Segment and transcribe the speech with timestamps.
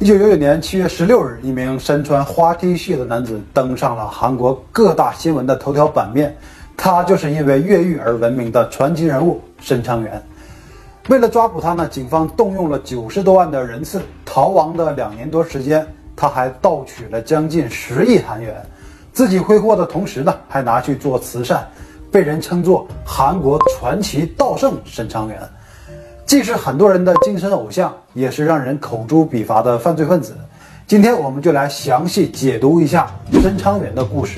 [0.00, 6.36] 一九九九年七月十六日，一名身穿花 T 恤的男子登上了韩国各大新闻的头条版面。
[6.76, 10.22] 他就是因为越狱而闻名的传奇人物申昌元。
[11.08, 14.00] 为了抓捕他呢，警方动用了九十多万的人次。
[14.24, 15.84] 逃亡的两年多时间，
[16.14, 18.54] 他还盗取了将近十亿韩元，
[19.12, 21.66] 自己挥霍的同时呢，还拿去做慈善，
[22.12, 25.40] 被人称作韩国传奇盗圣申昌元。
[26.28, 30.36] 既是很多人的精神偶像，也是让人口诛笔伐的犯罪分子。
[30.86, 33.10] 今天我们就来详细解读一下
[33.40, 34.36] 申昌元的故事。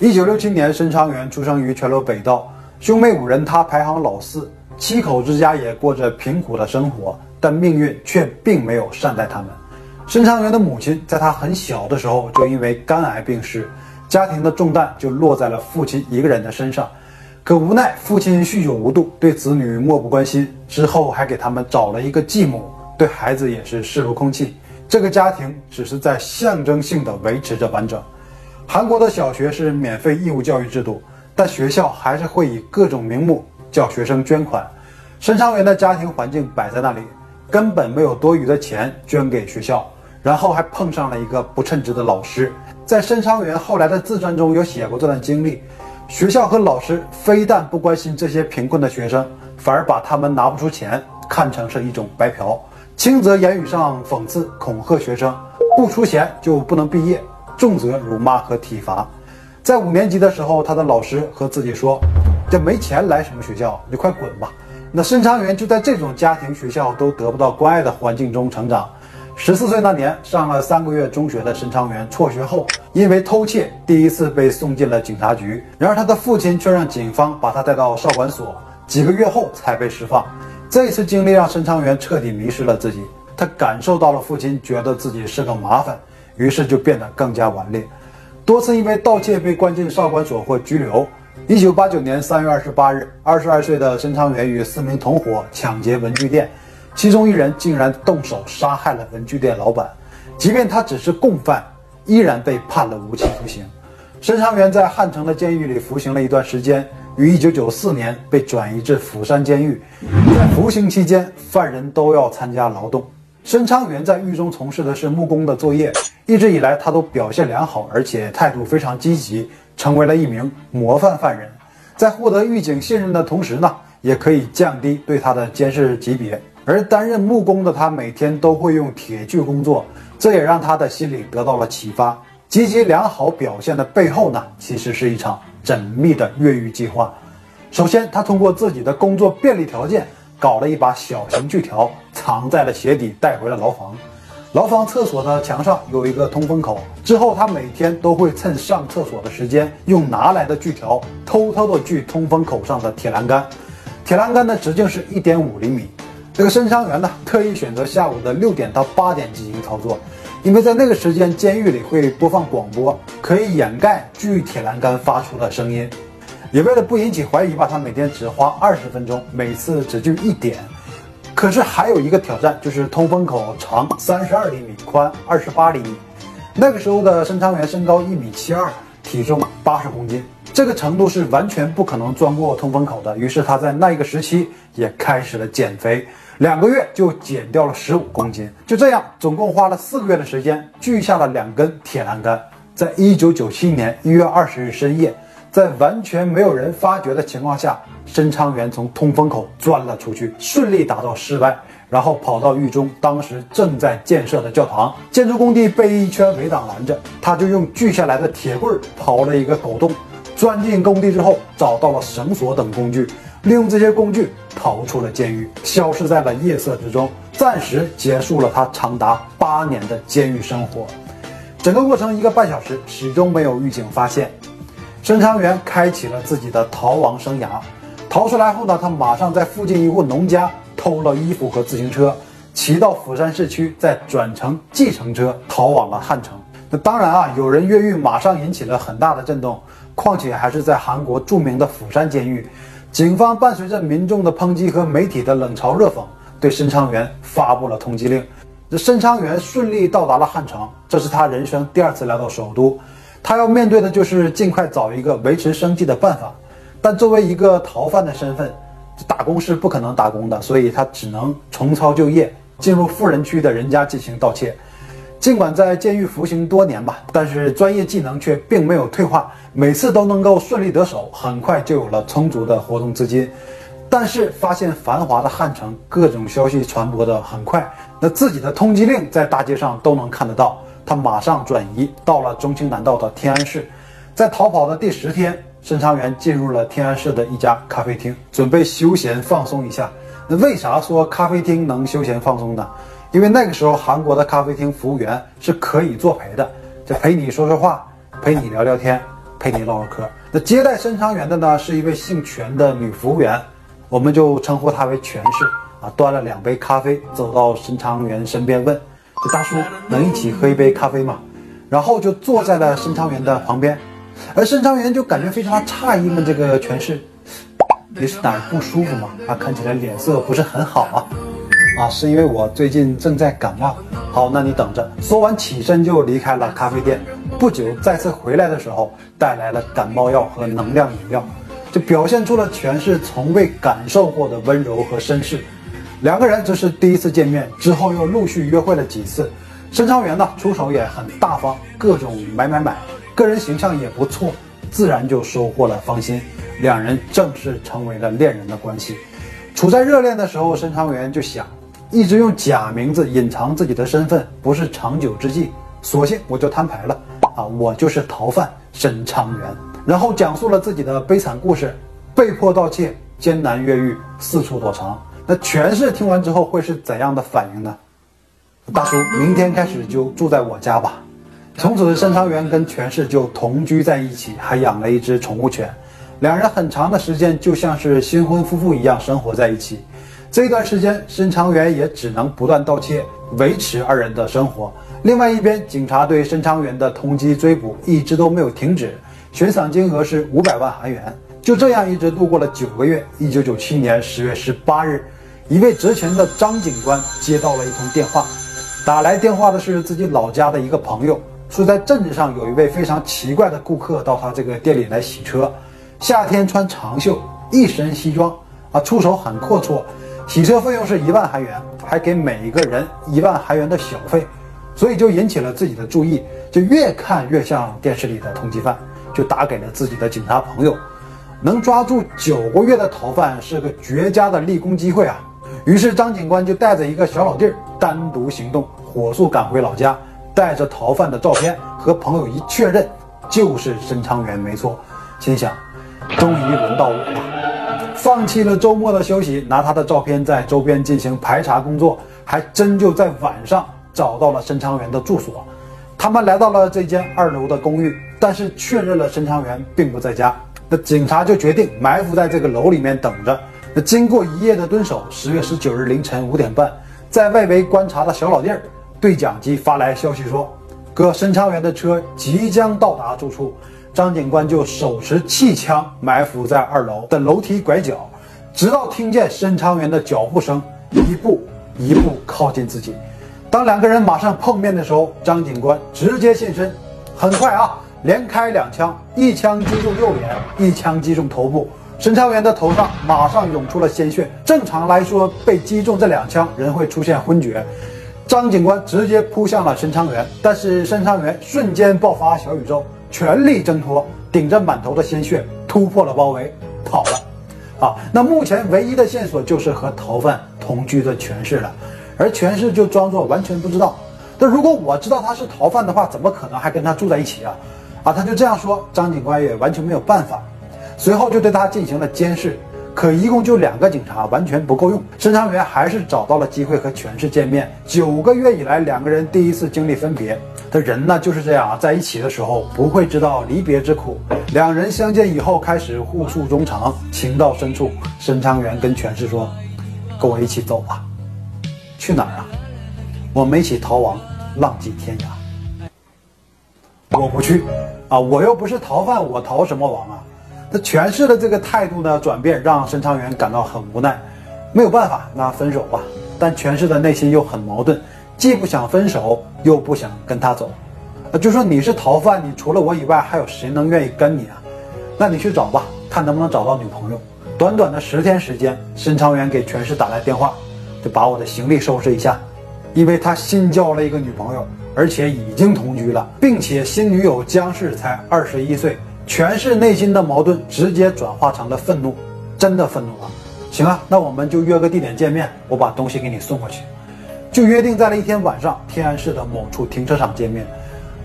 [0.00, 9.46] 一九六七年，申昌元出生于全罗北道，兄妹五人，他排行老四，七口之家也过着贫苦的生活，但命运却并没有善待他们。
[10.08, 13.70] 申昌元的母亲在他很小的时候就因为肝癌病逝，
[14.08, 16.88] 家庭的重担就落在了父亲一个人的身上。
[17.46, 24.56] 可无奈父亲酗酒无度，对子女漠不关心，之后还给他们找了一个继母，对孩子也是视如空气。
[24.88, 28.02] 这个家庭只是在象征性的维持着完整。
[28.66, 31.00] 韩国的小学是免费义务教育制度，
[31.36, 34.68] 但学校还是会以各种名目叫学生捐款。
[35.20, 37.00] 申昌元的家庭环境摆在那里，
[37.48, 39.88] 根本没有多余的钱捐给学校，
[40.20, 42.52] 然后还碰上了一个不称职的老师。
[42.84, 45.62] 在申昌元后来的自传中有写过这段经历。
[46.08, 49.26] 学校和老师非但不关心这些贫困的学生，
[49.56, 52.58] 反而把他们拿不出钱看成是一种白嫖，
[52.96, 55.34] 轻则言语上讽刺恐吓学生，
[55.76, 57.18] 不出钱就不能毕业；
[57.58, 59.06] 重则辱骂和体罚。
[59.64, 62.00] 在五年级的时候，他的老师和自己说
[62.48, 63.78] ：“这没钱来什么学校？
[63.90, 64.52] 你快滚吧！”
[64.92, 68.88] 那申昌元就在这种家庭、学校都得不到关爱的环境中成长。
[69.38, 75.62] 十四岁那年，上了三个月中学的申昌元辍学后，因为偷窃第一次被送进了警察局。
[75.78, 78.56] 然而他的父亲却让警方把他带到少管所，
[78.86, 80.24] 几个月后才被释放。
[80.70, 83.04] 这次经历让申昌元彻底迷失了自己，
[83.36, 86.00] 他感受到了父亲觉得自己是个麻烦，
[86.36, 87.86] 于是就变得更加顽劣，
[88.42, 91.06] 多次因为盗窃被关进少管所或拘留。
[91.46, 96.50] 一九八九年三月二十八日，二十二岁的申昌元与四名同伙抢劫文具店。
[96.96, 99.86] 其中一人竟然动手杀害了文具店老板，
[100.38, 101.62] 即便他只是共犯，
[102.06, 103.62] 依然被判了无期徒刑。
[104.22, 109.78] 申昌元在汉城的监狱里服刑了一段时间，于1994年被转移至釜山监狱。
[110.34, 113.06] 在服刑期间，犯人都要参加劳动。
[113.44, 115.92] 申昌元在狱中从事的是木工的作业，
[116.24, 121.46] 一直以来他都表现良好，而且态度非常积极，成为了一名模范犯人。
[121.94, 126.40] 在获得狱警信任的同时呢，也可以降低对他的监视级别。
[126.68, 129.84] 而担任木工的他，每天都会用铁锯工作，
[130.18, 132.20] 这也让他的心里得到了启发。
[132.48, 137.14] 积极良好表现的背后呢，其实是一场缜密的越狱计划。
[137.70, 140.08] 首先，他通过自己的工作便利条件，
[140.40, 143.96] 搞了一把小型锯条，藏在了鞋底，带回了牢房。
[144.52, 146.80] 牢房厕所的墙上有一个通风口。
[147.04, 153.46] 之后，他每天都会趁上厕所的时间，用拿来的锯条偷偷的锯通风口上的铁栏杆。
[154.04, 155.88] 铁栏杆的直径是一点五厘米。
[156.36, 159.98] 这个申昌元呢，特意选择下午的六点到八点进行操作，
[160.42, 165.88] 因为在那个时间，监狱里会播放广播，可以掩盖锯铁栏杆发出的声音。
[166.52, 170.58] 也为了不引起怀疑吧，他每天只花二十分钟，每次只锯一点。
[171.34, 175.96] 可是还有一个挑战，就是通风口长三十二厘米，宽二十八厘米。
[176.54, 178.70] 那个时候的申昌元身高一米七二，
[179.02, 180.22] 体重八十公斤。
[180.52, 183.16] 这个程度是完全不可能钻过通风口的。
[183.16, 186.06] 于是他在那一个时期也开始了减肥，
[186.38, 188.50] 两个月就减掉了十五公斤。
[188.66, 192.40] 就这样，总共花了四个月的时间，锯下了两根铁栏杆。
[192.74, 195.14] 在一九九七年一月二十日深夜，
[195.50, 201.56] 在完全没有人发觉的情况下，申昌元从通风口钻了出去，顺利打到室外，
[201.88, 204.94] 然后跑到狱中当时正在建设的教堂。
[205.10, 209.90] 建筑工地被一圈围挡拦着，他就用锯下来的铁棍刨了一个狗洞。
[210.36, 213.06] 钻进工地之后，找到了绳索等工具，
[213.46, 220.84] 利用这些工具逃出了监狱，消失在了夜色之中，暂时结束了他长达八年的监狱生活。
[221.62, 224.32] 整个过程一个半小时，始终没有狱警发现。
[225.00, 227.46] 申昌元开启了自己的逃亡生涯。
[228.08, 232.12] 逃出来后呢，他马上在附近一户农家偷了衣服和自行车，
[232.52, 236.34] 骑到釜山市区，再转乘计程车逃往了汉城。
[236.68, 239.62] 那当然啊，有人越狱，马上引起了很大的震动。
[239.94, 242.46] 况且还是在韩国著名的釜山监狱，
[242.92, 246.02] 警方伴随着民众的抨击和媒体的冷嘲热讽，
[246.40, 248.24] 对申昌元发布了通缉令。
[248.70, 252.78] 这申昌元顺利到达了汉城，这是他人生第二次来到首都，
[253.22, 256.32] 他要面对的就是尽快找一个维持生计的办法。
[256.80, 258.52] 但作为一个逃犯的身份，
[259.06, 264.56] 打工是不可能打工的，所以他只能重操旧业，进入富人区的人家进行盗窃。
[265.26, 273.28] 尽管在监狱服刑多年吧，但是专业技能却并没有退化，每次都能够顺利得手，很快就有了充足的活动资金。
[273.90, 280.58] 但是发现繁华的汉城，各种消息传播的很快，那自己的通缉令在大街上都能看得到。
[280.86, 283.68] 他马上转移到了中青南道的天安市，
[284.14, 289.90] 在逃跑的第十天，申昌元进入了天安市的一家咖啡厅，准备休闲放松一下。
[290.28, 292.64] 那为啥说咖啡厅能休闲放松呢？
[293.16, 296.46] 因为那个时候韩国的咖啡厅服务员是可以作陪的，
[296.84, 297.86] 就陪你说说话，
[298.20, 299.00] 陪你聊聊天，
[299.38, 300.06] 陪你唠唠嗑。
[300.30, 303.40] 那接待申昌元的呢，是一位姓全的女服务员，
[303.88, 305.46] 我们就称呼她为全氏
[305.80, 305.90] 啊。
[305.96, 308.78] 端了两杯咖啡，走到申昌元身边问。
[309.24, 309.56] 这大叔
[309.88, 311.18] 能一起喝一杯咖啡吗？
[311.70, 313.78] 然后就坐在了申昌元的旁边，
[314.34, 317.00] 而申昌元就感觉非常的诧异，问这个全氏，
[317.98, 319.08] 你是哪儿不舒服吗？
[319.26, 321.00] 啊，看起来脸色不是很好啊，
[321.78, 323.76] 啊，是因为我最近正在感冒。
[324.10, 324.90] 好，那你等着。
[325.02, 326.98] 说完起身就离开了咖啡店。
[327.38, 331.22] 不久再次回来的时候，带来了感冒药和能量饮料，
[331.70, 335.44] 就表现出了全是从未感受过的温柔和绅士。
[336.00, 339.30] 两个人这是第一次见面，之后又陆续约会了几次。
[339.70, 342.74] 申昌元呢出手也很大方，各种买买买，
[343.14, 344.32] 个人形象也不错，
[344.70, 346.22] 自然就收获了芳心。
[346.62, 348.96] 两人正式成为了恋人的关系。
[349.54, 351.46] 处在热恋的时候，申昌元就想，
[351.90, 355.50] 一直用假名字隐藏自己的身份不是长久之计，
[355.82, 357.00] 索性我就摊牌了
[357.36, 359.56] 啊，我就是逃犯申昌元。
[359.86, 361.76] 然后讲述了自己的悲惨故事，
[362.12, 365.00] 被迫盗窃，艰难越狱，四处躲藏。
[365.26, 367.76] 那全氏听完之后会是怎样的反应呢？
[368.72, 370.94] 大叔，明天开始就住在我家吧。
[371.56, 375.72] 从此，申昌元跟全氏就同居在一起，还养了一只宠物犬。
[376.20, 379.84] 两人很长的时间就像是新婚夫妇一样生活在一起。
[380.36, 383.02] 这段时间，申昌元也只能不断盗窃，
[383.38, 384.70] 维持二人的生活。
[385.02, 388.98] 另外一边，警察对申昌元的通缉追捕一直都没有停止，
[389.32, 391.02] 悬赏金额是五百万韩元。
[391.40, 393.02] 就这样一直度过了九个月。
[393.18, 395.02] 一九九七年十月十八日。
[395.48, 398.26] 一位执勤的张警官接到了一通电话，
[398.84, 401.18] 打来电话的是自己老家的一个朋友，
[401.48, 405.50] 说在镇子上有一位非常奇怪的顾客到他这个店里来洗车，
[405.98, 407.18] 夏天穿长袖，
[407.50, 408.30] 一身西装，
[408.70, 409.80] 啊，出手很阔绰，
[410.26, 414.26] 洗车费用是一万韩元，还给每一个人一万韩元的小费，
[414.74, 418.76] 所以就引起了自己的注意，就越看越像电视里的通缉犯，
[419.14, 420.76] 就打给了自己的警察朋友，
[421.40, 425.20] 能抓住九个月的逃犯是个绝佳的立功机会啊！
[425.64, 429.96] 于是张警官就带着一个小老弟儿单独行动，火速赶回老家，
[430.34, 432.86] 带着逃犯的照片和朋友一确认，
[433.30, 434.78] 就是申昌元没错，
[435.20, 435.52] 心想，
[436.18, 437.25] 终于轮到我了。
[438.06, 445.44] 放弃了周末的休息，拿他的照片在周边进行排查工作，还真就在晚上找到了申昌元的住所。
[445.98, 450.32] 他们来到了这间二楼的公寓，但是确认了申昌元并不在家，
[450.68, 453.36] 那警察就决定埋伏在这个楼里面等着。
[453.74, 456.72] 那经过一夜的蹲守，十月十九日凌晨五点半，
[457.10, 458.62] 在外围观察的小老弟儿
[459.00, 460.48] 对讲机发来消息说
[460.94, 463.52] ：“哥，申昌元的车即将到达住处。”
[463.96, 468.06] 张警官就手持气枪埋伏在二楼的楼梯拐角，
[468.52, 471.40] 直到听见申昌元的脚步声一步
[471.78, 472.94] 一步靠近自己。
[473.50, 476.70] 当两个人马上碰面的时候，张警官直接现身，
[477.16, 481.66] 很快啊，连开两枪，一枪击中右脸，一枪击中头部。
[481.98, 484.30] 申昌元的头上马上涌出了鲜血。
[484.44, 487.64] 正常来说，被击中这两枪，人会出现昏厥。
[488.26, 492.84] 张警官直接扑向了申昌元，但是申昌元瞬间爆发小宇宙，
[493.18, 496.52] 全力挣脱，顶着满头的鲜血突破了包围，
[496.84, 497.22] 跑了。
[497.80, 501.72] 啊，那目前唯一的线索就是和逃犯同居的权氏了，
[502.18, 503.96] 而权氏就装作完全不知道。
[504.38, 507.56] 那如果我知道他是逃犯的话，怎么可能还跟他住在一起啊？
[508.04, 510.42] 啊，他就这样说，张警官也完全没有办法。
[510.98, 512.58] 随后就对他进行了监视，
[512.94, 515.02] 可一共就两个警察，完全不够用。
[515.18, 517.74] 侦查员还是找到了机会和权氏见面。
[517.86, 520.38] 九个月以来，两个人第一次经历分别。
[520.70, 524.18] 的人呢就是这样啊，在一起的时候不会知道离别之苦。
[524.52, 529.48] 两人相见以后，开始互诉衷肠，情到深处，申昌元跟权氏说
[530.20, 531.04] ：“跟我一起走吧，
[531.98, 532.46] 去哪儿啊？
[533.32, 534.18] 我们一起逃亡，
[534.56, 535.24] 浪迹天涯。”
[537.18, 537.64] 我不去
[538.08, 540.22] 啊，我又不是逃犯，我逃什么亡啊？
[540.70, 544.20] 那权氏的这个态度呢转变，让申昌元感到很无奈，
[544.72, 546.00] 没有办法，那分手吧。
[546.38, 547.98] 但权氏的内心又很矛盾，
[548.36, 550.70] 既不想分手，又不想跟他走。
[551.40, 554.62] 就说你是逃犯，你除了我以外，还有谁能愿意跟你啊？
[555.18, 557.20] 那你去找吧，看能不能找到女朋友。
[557.58, 560.52] 短短的十天时间，申长元给全氏打来电话，
[561.02, 562.38] 就把我的行李收拾一下，
[562.94, 568.96] 因为他新交了一个女朋友，而且已经同居了，并且新女友江氏才二十一岁。
[569.26, 572.14] 全是内心的矛盾，直接转化成了愤怒，
[572.56, 573.30] 真的愤怒了。
[573.72, 576.82] 行啊，那我们就约个地点见面，我把东西给你送过去。
[577.56, 580.66] 就约定在了一天晚上，天安市的某处停车场见面。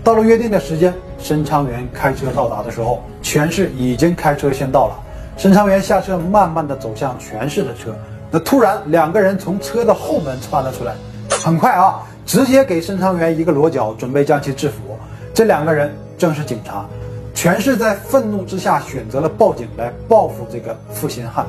[0.02, 4.94] 到了约定的时间，申昌元开车到达的时候，全市已经开车先到了。
[5.36, 7.94] 申昌元下车，慢慢的走向全市的车。
[8.30, 10.94] 那突然，两个人从车的后门窜了出来，
[11.28, 14.96] 很快啊，直接给申昌元一个裸脚，准备将其制服。
[15.34, 16.86] 这两个人正是警察。
[17.34, 21.44] 全市在愤怒之下选择了报警来报复这个负心汉，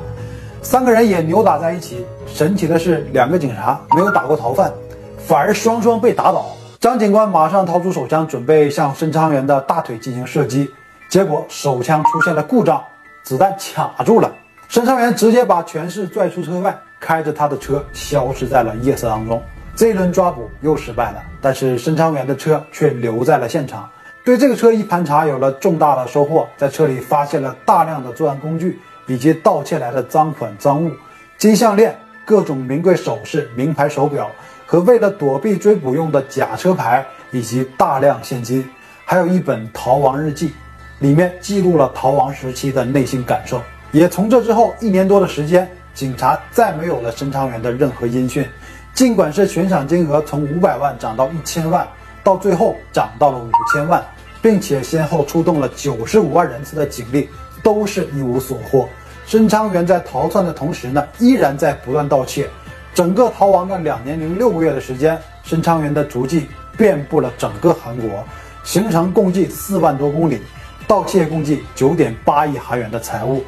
[0.64, 2.04] 三个人也扭打在一起。
[2.26, 4.72] 神奇的是，两个警察没有打过逃犯，
[5.18, 6.46] 反而双双被打倒。
[6.80, 10.68] 张警官马上掏出手枪，准备向申昌元的大腿进行射击，
[11.10, 12.82] 结果手枪出现了故障，
[13.22, 14.32] 子弹卡住了。
[14.68, 19.40] 申昌元直接把全市拽出车外，开着他的车消失在了夜色当中。
[19.76, 23.86] 这一轮抓捕又失败了，但是申昌元的车却留在了现场。
[24.24, 30.90] 对这个车一盘查，有了重大的收获，在车里发现了大量的作案工具，以及盗窃来的赃款赃物、
[31.38, 34.30] 金项链、各种名贵首饰、名牌手表
[34.66, 38.68] 和为了躲避追捕用的假车牌，以及大量现金，
[39.04, 40.52] 还有一本逃亡日记，
[40.98, 43.60] 里面记录了逃亡时期的内心感受。
[43.92, 48.48] 也从这之后一年多的时间，警察再没有了申昌元的任何音讯，
[48.94, 51.86] 尽管是悬赏金额从五百万涨到一千万，
[52.22, 54.04] 到最后涨到了五千万。
[54.42, 57.30] 并且先后出动了九十五万人次的警力，
[57.64, 58.88] 都是一无所获。
[59.26, 62.48] 申昌元在逃窜的同时呢，依然在不断盗窃。
[62.94, 68.22] 整个逃亡的两年零六个月的时间，申昌元的足迹遍布了整个韩国，
[68.62, 70.40] 行程共计四万多公里，
[70.86, 73.42] 盗窃共计九点八亿韩元的财物。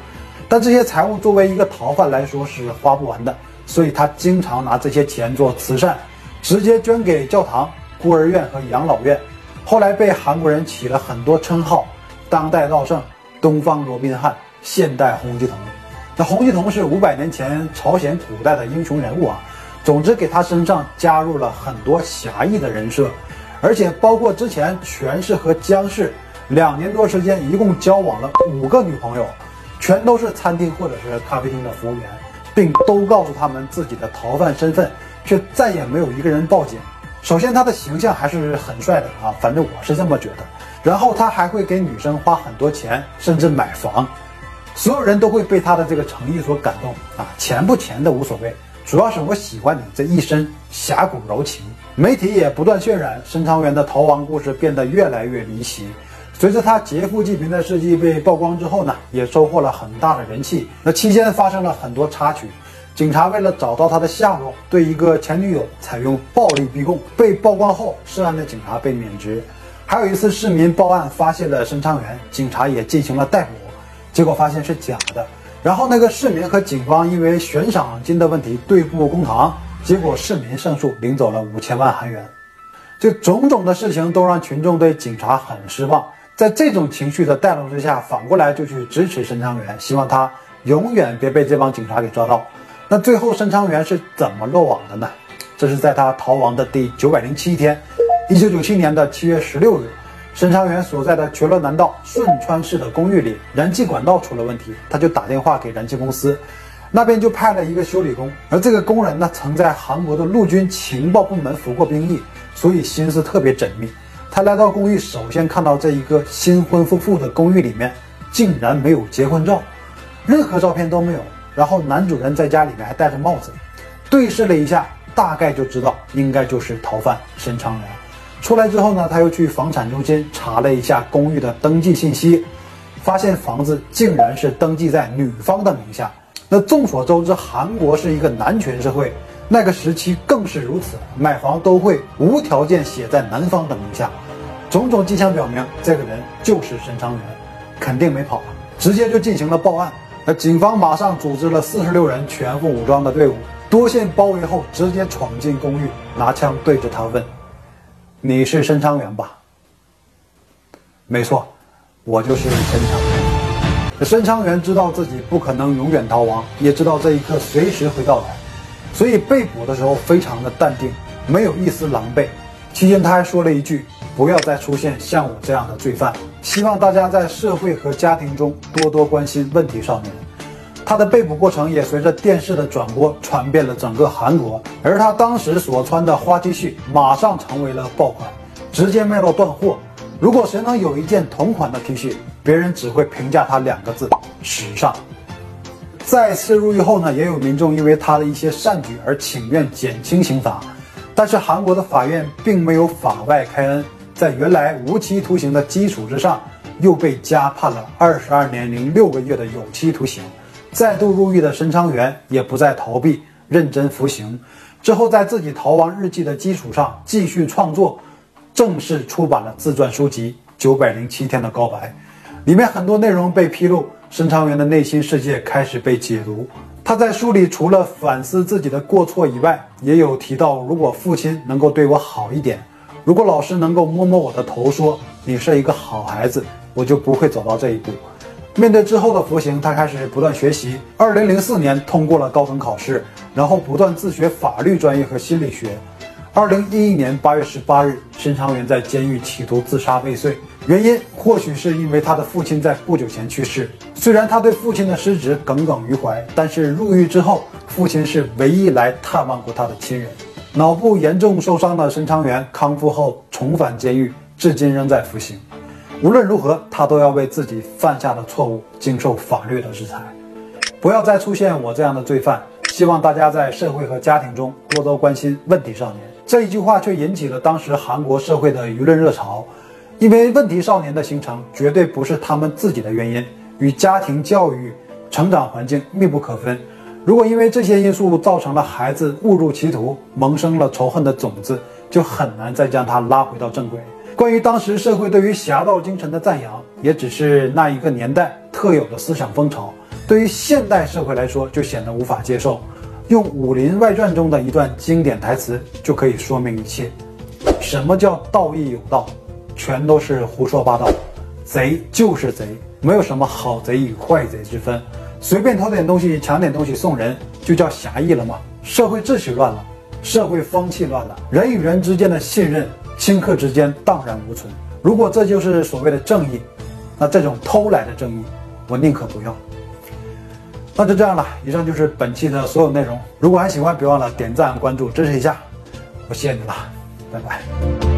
[0.49, 3.33] 但这些财物作为一个逃犯来说是花不完的，
[3.65, 5.97] 所以他经常拿这些钱做慈善，
[6.41, 7.69] 直接捐给教堂、
[8.01, 9.19] 孤儿院和养老院。
[9.63, 11.85] 后来被韩国人起了很多称号，
[12.29, 13.01] 当代道圣、
[13.41, 15.57] 东方罗宾汉、现代洪吉童。
[16.15, 19.39] 那洪吉童是五百年前朝鲜古代的英雄人物啊。
[19.83, 23.09] 总之，给他身上加入了很多侠义的人设，
[23.61, 26.13] 而且包括之前全是和姜氏
[26.49, 29.25] 两年多时间，一共交往了五个女朋友，
[29.79, 32.03] 全都是餐厅或者是咖啡厅的服务员，
[32.53, 34.91] 并都告诉他们自己的逃犯身份，
[35.23, 36.77] 却再也没有一个人报警。
[37.21, 40.45] 首先，他的形象还是很帅的啊，反正我是这么觉得。
[40.83, 44.07] 然后他还会给女生花很多钱，甚至买房，
[44.75, 47.27] 所有人都会被他的这个诚意所感动啊。
[47.37, 48.55] 钱不钱的无所谓，
[48.85, 51.65] 主要是我喜欢你这一身侠骨柔情。
[51.95, 55.89] 媒体也不断渲染申昌元的逃亡故事变得越来越离奇。
[56.39, 60.69] 随着他劫富济贫的事迹被曝光之后呢，也收获了很大的人气。
[60.83, 62.47] 那期间发生了很多插曲。
[62.97, 66.99] 警察为了找到他的下落，对一个前女友采用暴力逼供。
[67.15, 69.39] 被曝光后，涉案的警察被免职。
[69.85, 73.49] 还有一次，市民报案发现了申昌元，警察也进行了逮捕，
[74.11, 75.23] 结果发现是假的。
[75.61, 82.27] 然后那个市民和警方因为悬赏金的问题对簿公堂，结果市民胜诉，领走了五千万韩元。
[82.97, 86.03] 这种种的事情都让群众对警察很失望。
[86.35, 90.31] 在这种情绪的带动之下，反过来就去支持申昌元，希望他
[90.63, 92.43] 永远别被这帮警察给抓到。
[92.89, 95.09] 那最后申昌元是怎么落网的呢？
[95.57, 97.77] 这是在他逃亡的第九百零七天，
[98.29, 99.89] 一九九七年的七月十六日，
[100.33, 106.39] 申昌元所在的全罗南道顺川市的公寓里，燃气管道出了问题，他就打电话给燃气公司，
[106.89, 112.21] 那边就派了一个修理工，而这个工人呢，曾在韩国的陆军情报部门服过兵役，
[112.55, 113.91] 所以心思特别缜密。
[114.31, 117.91] 他来到公寓，首先看到这一个新婚夫妇的公寓里面，
[118.31, 119.61] 竟然没有结婚照，
[120.25, 121.19] 任何照片都没有。
[121.57, 123.51] 然后男主人在家里面还戴着帽子，
[124.11, 124.85] 对视了一下，
[125.15, 127.89] 大概就知道应该就是逃犯申昌元。
[128.43, 132.45] 出来之后呢，他又去房产中心查了一下公寓的登记信息，
[133.01, 136.11] 发现房子竟然是登记在女方的名下。
[136.47, 139.11] 那众所周知，韩国是一个男权社会，
[139.47, 144.11] 那个时期更是如此，买房都会无条件写在男方的名下。
[144.69, 147.21] 种种迹象表明，这个人就是申昌元，
[147.79, 148.43] 肯定没跑，
[148.77, 149.91] 直接就进行了报案。
[150.29, 153.35] 那警方马上组织了四十六人全副武装的队伍，
[153.69, 157.23] 多线包围后，直接闯进公寓，拿枪对着他问
[158.19, 159.37] ：“你是申昌元吧
[161.07, 161.47] ？”“没错，
[162.03, 168.35] 我就是申昌元。”申昌元知道自己不可能永远逃亡，也知道这一刻随时会到来，
[168.93, 170.91] 所以被捕的时候非常的淡定，
[171.25, 172.27] 没有一丝狼狈。
[172.73, 173.85] 期间他还说了一句。
[174.17, 176.11] 不要再出现像我这样的罪犯。
[176.41, 180.11] 希望大家在社会和家庭中多多关心问题少年。
[180.83, 188.27] 他的被捕过程也随着电视的转播传遍了整个韩国，而他当时所穿的花 T 恤马上成为了爆款，
[188.71, 189.77] 直接卖到断货。
[190.19, 194.09] 如果谁能有一件同款的 T 恤，别人只会评价他两个字：
[194.41, 194.95] 时尚。
[196.05, 200.61] 再次入狱后呢，也有民众因为他的一些善举而请愿减轻刑罚，
[201.13, 203.83] 但是韩国的法院并没有法外开恩，
[204.17, 206.41] 在原来无期徒刑的基础之上，
[206.79, 210.23] 又被加判了二十二年零六个月的有期徒刑。
[210.71, 214.39] 再度入狱的申昌元也不再逃避，认真服刑。
[214.81, 217.99] 之后，在自己逃亡日记的基础上继续创作，
[218.55, 221.87] 正式出版了自传书籍《九百零七天的告白》。
[222.45, 226.47] 里面很多内容被披露，申昌元的内心世界开始被解读。
[226.83, 232.63] 他在书里除了反思自己的过错以外，也有提到，如果父亲能够对我好一点，
[233.07, 237.89] 如果老师能够摸摸我的头，说你是一个好孩子，我就不会走到这一步。
[238.55, 240.75] 面对之后的服刑，他开始不断学习。
[240.97, 245.69] 二零零四年通过了高等考试，然后不断自学法律专业和心理学。
[246.33, 250.35] 二零一一年八月十八日，申长元在监狱企图自杀未遂，
[250.65, 253.71] 原因或许是因为他的父亲在不久前去世。
[253.95, 260.09] 虽然他对父亲的失职耿耿于怀，但是入狱之后，父亲是唯一来探望过他的亲人。
[260.57, 265.39] 脑部严重受伤的申昌元康复后重返监狱，至今仍在服刑。
[266.01, 270.01] 无论如何，他都要为自己犯下的错误经受法律的制裁，
[270.81, 272.41] 不要再出现我这样的罪犯。
[272.69, 275.99] 希望大家在社会和家庭中多多关心问题少年。
[276.25, 279.45] 这一句话却引起了当时韩国社会的舆论热潮，
[279.99, 283.23] 因为问题少年的形成绝对不是他们自己的原因，
[283.59, 284.73] 与家庭教育、
[285.11, 286.59] 成长环境密不可分。
[287.07, 291.57] 如果因为这些因素造成了孩子误入歧途，萌生了仇恨的种子，
[291.89, 293.79] 就很难再将他拉回到正轨。
[294.13, 299.73] 关于当时社会对于侠盗精神的赞扬，也只是那一个年代特有的思想风潮，
[300.05, 302.59] 对于现代社会来说就显得无法接受。
[303.07, 306.91] 用《武林外传》中的一段经典台词就可以说明一切：
[307.61, 309.05] 什么叫道义有道？
[309.55, 310.89] 全都是胡说八道。
[311.45, 312.45] 贼就是贼，
[312.81, 314.81] 没有什么好贼与坏贼之分。
[315.19, 318.39] 随便偷点东西、抢点东西送人，就叫侠义了吗？
[318.63, 319.65] 社会秩序乱了，
[320.01, 322.67] 社会风气乱了，人与人之间的信任。
[322.99, 324.51] 顷刻之间荡然无存。
[324.81, 326.41] 如果这就是所谓的正义，
[326.97, 328.23] 那这种偷来的正义，
[328.67, 329.35] 我宁可不要。
[330.75, 332.99] 那就这样了，以上就是本期的所有内容。
[333.19, 335.37] 如果还喜欢，别忘了点赞、关注，支持一下。
[336.09, 336.55] 我谢谢你了，
[337.13, 337.96] 拜拜。